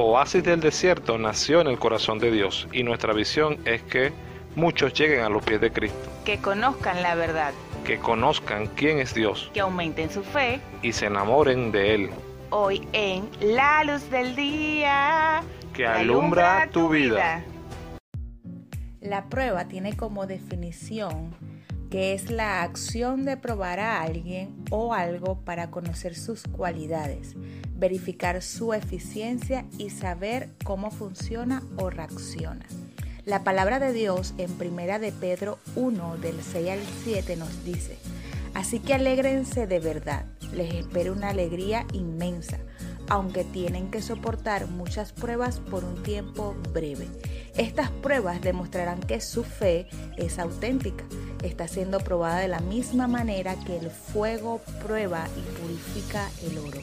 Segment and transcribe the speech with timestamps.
[0.00, 4.12] oasis del desierto nació en el corazón de Dios y nuestra visión es que
[4.54, 7.52] muchos lleguen a los pies de Cristo, que conozcan la verdad,
[7.84, 10.60] que conozcan quién es Dios que aumenten su fe.
[10.82, 12.10] y se enamoren de Él,
[12.50, 15.42] Hoy en La Luz del Día.
[15.74, 17.42] que alumbra tu vida.
[19.00, 21.34] La prueba tiene como definición
[21.90, 27.34] que es la acción de probar a alguien o algo para conocer sus cualidades,
[27.74, 32.66] verificar su eficiencia y saber cómo funciona o reacciona.
[33.24, 37.98] La palabra de Dios en Primera de Pedro 1 del 6 al 7 nos dice,
[38.54, 42.58] así que alégrense de verdad, les espera una alegría inmensa,
[43.08, 47.08] aunque tienen que soportar muchas pruebas por un tiempo breve.
[47.56, 51.04] Estas pruebas demostrarán que su fe es auténtica,
[51.42, 56.80] está siendo probada de la misma manera que el fuego prueba y purifica el oro.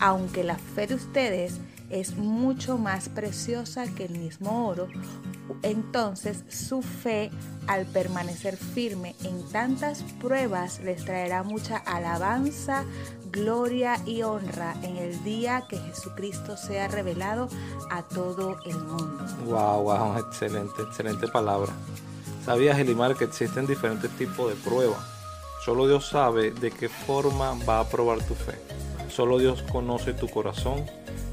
[0.00, 4.88] Aunque la fe de ustedes es mucho más preciosa que el mismo oro,
[5.62, 7.30] entonces su fe
[7.66, 12.84] al permanecer firme en tantas pruebas les traerá mucha alabanza,
[13.30, 17.48] gloria y honra en el día que Jesucristo sea revelado
[17.90, 19.24] a todo el mundo.
[19.44, 21.72] Wow, wow, excelente, excelente palabra.
[22.44, 24.98] ¿Sabías, Elimar, que existen diferentes tipos de pruebas?
[25.64, 28.54] Solo Dios sabe de qué forma va a probar tu fe.
[29.08, 30.84] Solo Dios conoce tu corazón.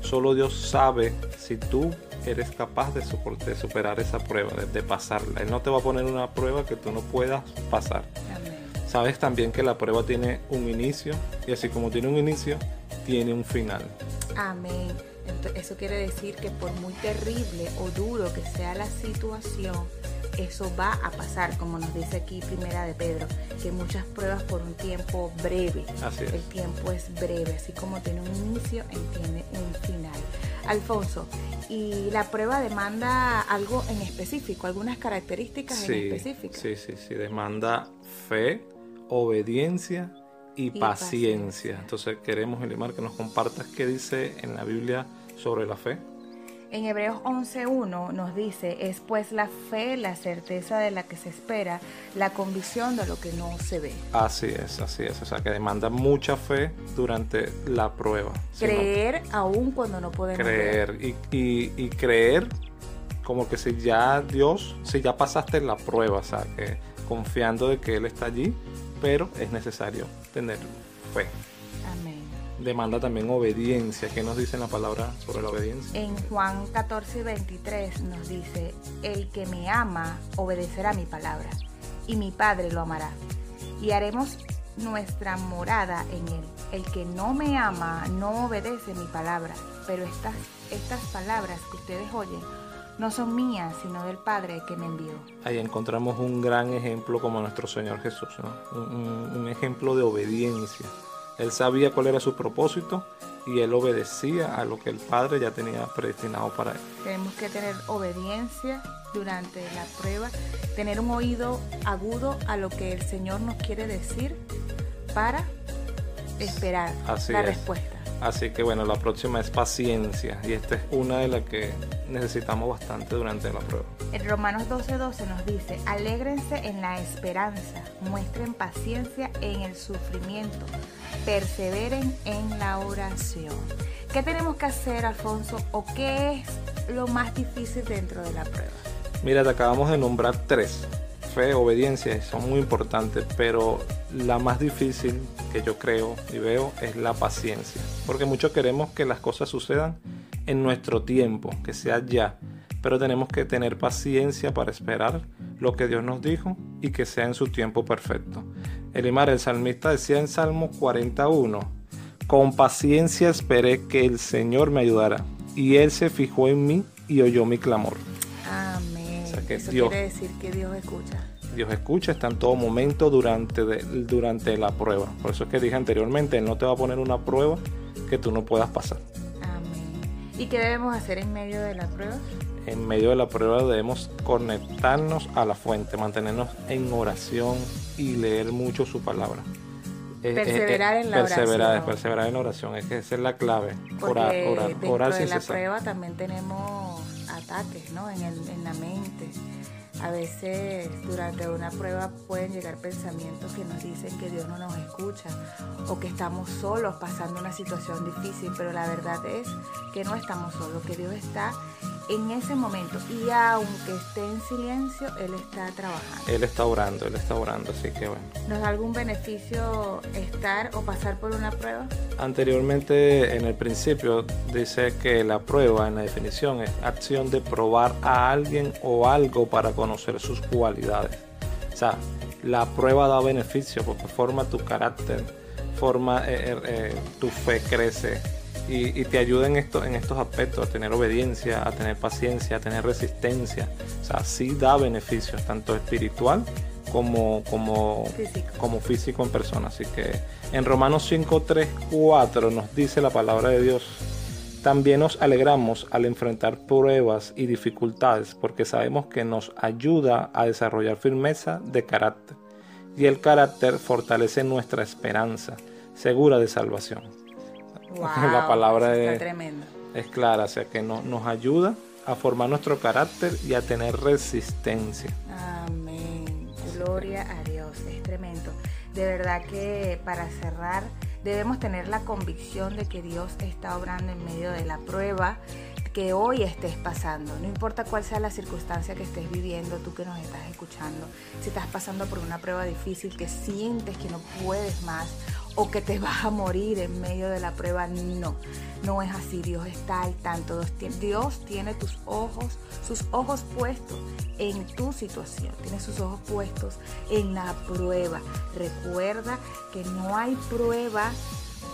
[0.02, 1.92] Solo Dios sabe si tú
[2.28, 3.02] eres capaz de,
[3.56, 5.42] superar esa prueba, de, de pasarla.
[5.42, 8.04] Él no te va a poner una prueba que tú no puedas pasar.
[8.36, 8.56] Amén.
[8.88, 11.16] Sabes también que la prueba tiene un inicio
[11.48, 12.60] y así como tiene un inicio,
[13.06, 13.84] tiene un final.
[14.36, 14.96] Amén.
[15.56, 19.76] Eso quiere decir que por muy terrible o duro que sea la situación,
[20.44, 23.28] eso va a pasar, como nos dice aquí Primera de Pedro,
[23.62, 25.86] que muchas pruebas por un tiempo breve.
[26.04, 26.34] Así es.
[26.34, 30.20] El tiempo es breve, así como tiene un inicio, tiene un final.
[30.68, 31.28] Alfonso,
[31.70, 36.60] ¿y la prueba demanda algo en específico, algunas características en Sí, específicas?
[36.62, 37.88] sí, sí, sí, demanda
[38.28, 38.62] fe,
[39.10, 40.12] obediencia
[40.56, 40.80] y, Y paciencia.
[40.80, 41.80] paciencia.
[41.82, 45.06] Entonces queremos, Elimar, que nos compartas qué dice en la Biblia
[45.38, 45.98] sobre la fe.
[46.72, 51.30] En Hebreos 11.1 nos dice, es pues la fe, la certeza de la que se
[51.30, 51.80] espera,
[52.16, 53.92] la convicción de lo que no se ve.
[54.14, 55.20] Así es, así es.
[55.24, 58.34] O sea, que demanda mucha fe durante la prueba.
[58.54, 60.96] Si no- Creer aún cuando no podemos ver.
[60.98, 62.48] creer y, y- y creer
[63.24, 67.80] como que si ya Dios, si ya pasaste la prueba, o sea, que confiando de
[67.80, 68.54] que Él está allí,
[69.02, 70.06] pero es necesario
[70.36, 70.58] tener
[71.16, 71.26] fe.
[72.60, 74.10] Demanda también obediencia.
[74.10, 76.00] ¿Qué nos dice en la palabra sobre la obediencia?
[76.00, 81.50] En Juan 14, 23 nos dice, el que me ama obedecerá mi palabra,
[82.08, 83.12] y mi Padre lo amará,
[83.82, 84.38] y haremos
[84.78, 86.44] nuestra morada en él.
[86.72, 89.54] El que no me ama no obedece mi palabra,
[89.88, 90.36] pero estas,
[90.72, 92.40] estas palabras que ustedes oyen
[92.98, 95.14] no son mías, sino del Padre que me envió.
[95.46, 98.52] Ahí encontramos un gran ejemplo como nuestro Señor Jesús, ¿no?
[98.78, 100.86] un, un- un ejemplo de obediencia.
[101.40, 103.06] Él sabía cuál era su propósito
[103.48, 106.78] y él obedecía a lo que el Padre ya tenía predestinado para él.
[107.04, 108.84] Tenemos que tener obediencia
[109.14, 110.30] durante la prueba,
[110.76, 114.36] tener un oído agudo a lo que el Señor nos quiere decir
[115.14, 115.44] para
[116.40, 117.46] esperar Así la es.
[117.48, 117.96] respuesta.
[118.22, 121.72] Así que bueno, la próxima es paciencia y esta es una de las que
[122.10, 123.86] necesitamos bastante durante la prueba.
[124.12, 130.66] En Romanos 12:12 nos dice, alégrense en la esperanza, muestren paciencia en el sufrimiento,
[131.26, 133.56] perseveren en la oración.
[134.12, 135.58] ¿Qué tenemos que hacer, Alfonso?
[135.72, 138.72] ¿O qué es lo más difícil dentro de la prueba?
[139.24, 140.88] Mira, te acabamos de nombrar tres.
[141.36, 143.80] Fe, obediencia, son muy importantes, pero
[144.16, 145.22] la más difícil
[145.54, 147.82] que yo creo y veo es la paciencia.
[148.08, 150.00] Porque muchos queremos que las cosas sucedan
[150.48, 152.40] en nuestro tiempo, que sea ya.
[152.82, 155.22] Pero tenemos que tener paciencia para esperar
[155.60, 158.44] lo que Dios nos dijo y que sea en su tiempo perfecto.
[158.94, 161.60] Elimar, el salmista decía en Salmo 41,
[162.28, 165.24] con paciencia esperé que el Señor me ayudara,
[165.56, 167.98] y Él se fijó en mí y oyó mi clamor.
[168.50, 169.24] Amén.
[169.26, 171.26] O sea que Eso Dios- quiere decir que Dios escucha.
[171.56, 175.08] Dios escucha, está en todo momento durante, de- durante la prueba.
[175.22, 177.58] Por eso es que dije anteriormente, Él no te va a poner una prueba
[178.10, 179.00] que tú no puedas pasar.
[179.42, 180.02] Amén.
[180.38, 182.18] ¿Y qué debemos hacer en medio de la prueba?
[182.70, 187.58] En medio de la prueba debemos conectarnos a la fuente, mantenernos en oración
[187.98, 189.42] y leer mucho su palabra.
[190.22, 191.86] Eh, eh, Perseverar en la perseverar, oración.
[191.86, 193.74] Perseverar en la oración, es que esa es la clave.
[194.00, 195.56] Porque Orar, orar, orar de sin la cesar.
[195.56, 198.10] prueba también tenemos ataques, ¿no?
[198.10, 199.30] En, el- en la mente.
[200.02, 204.78] A veces durante una prueba pueden llegar pensamientos que nos dicen que Dios no nos
[204.78, 205.30] escucha
[205.90, 209.48] o que estamos solos pasando una situación difícil, pero la verdad es
[209.94, 211.52] que no estamos solos, que Dios está
[212.10, 216.32] en ese momento y aunque esté en silencio, Él está trabajando.
[216.32, 218.24] Él está orando, Él está orando, así que bueno.
[218.48, 221.88] ¿Nos da algún beneficio estar o pasar por una prueba?
[222.18, 227.94] Anteriormente, en el principio, dice que la prueba en la definición es acción de probar
[228.02, 231.18] a alguien o algo para conocer sus cualidades.
[231.72, 231.96] O sea,
[232.44, 235.24] la prueba da beneficio porque forma tu carácter,
[235.76, 238.39] forma eh, eh, eh, tu fe crece
[238.70, 242.60] y, te ayuda en, esto, en estos aspectos, a tener obediencia, a tener paciencia, a
[242.60, 243.68] tener resistencia.
[244.02, 246.44] O sea, sí da beneficios, tanto espiritual
[246.92, 248.48] como, como, físico.
[248.58, 249.68] como físico en persona.
[249.68, 250.12] Así que
[250.52, 253.84] en Romanos 5, 3, 4 nos dice la palabra de Dios.
[254.62, 260.98] También nos alegramos al enfrentar pruebas y dificultades porque sabemos que nos ayuda a desarrollar
[260.98, 262.36] firmeza de carácter
[262.98, 265.56] y el carácter fortalece nuestra esperanza
[265.96, 267.29] segura de salvación
[268.32, 269.22] la palabra es,
[269.94, 271.76] es, clara, o sea que nos ayuda
[272.06, 275.12] a formar nuestro carácter y a tener resistencia.
[275.66, 276.50] Amén.
[276.76, 278.52] Gloria a Dios, es tremendo.
[278.94, 280.84] De verdad que para cerrar
[281.24, 285.38] debemos tener la convicción de que Dios está obrando en medio de la prueba
[285.94, 290.06] que hoy estés pasando, no importa cuál sea la circunstancia que estés viviendo, tú que
[290.06, 291.08] nos estás escuchando,
[291.42, 295.10] si estás pasando por una prueba difícil que sientes que no puedes más
[295.60, 297.86] o que te vas a morir en medio de la prueba.
[297.86, 298.34] No,
[298.84, 299.42] no es así.
[299.42, 300.62] Dios está al tanto.
[301.02, 304.00] Dios tiene tus ojos, sus ojos puestos
[304.38, 305.54] en tu situación.
[305.62, 306.76] Tiene sus ojos puestos
[307.10, 308.22] en la prueba.
[308.56, 309.38] Recuerda
[309.74, 311.12] que no hay prueba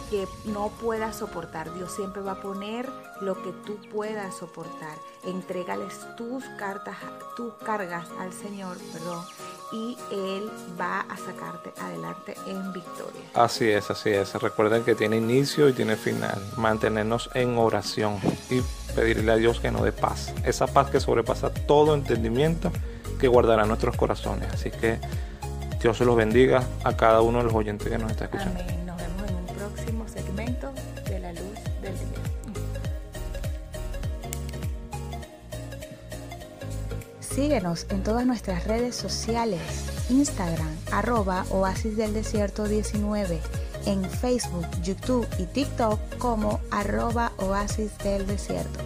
[0.09, 1.71] que no puedas soportar.
[1.75, 2.89] Dios siempre va a poner
[3.21, 4.97] lo que tú puedas soportar.
[5.25, 6.97] Entrégales tus cartas,
[7.35, 9.23] tus cargas al Señor, perdón,
[9.71, 13.21] y Él va a sacarte adelante en victoria.
[13.33, 14.33] Así es, así es.
[14.35, 16.41] Recuerden que tiene inicio y tiene final.
[16.57, 18.19] Mantenernos en oración
[18.49, 18.61] y
[18.93, 20.33] pedirle a Dios que nos dé paz.
[20.45, 22.71] Esa paz que sobrepasa todo entendimiento
[23.19, 24.51] que guardará nuestros corazones.
[24.53, 24.99] Así que
[25.81, 28.59] Dios se los bendiga a cada uno de los oyentes que nos está escuchando.
[28.61, 28.84] Amén.
[37.35, 39.59] Síguenos en todas nuestras redes sociales,
[40.09, 43.41] Instagram, arroba Oasis del Desierto 19,
[43.87, 48.84] en Facebook, YouTube y TikTok como arroba Oasis del Desierto.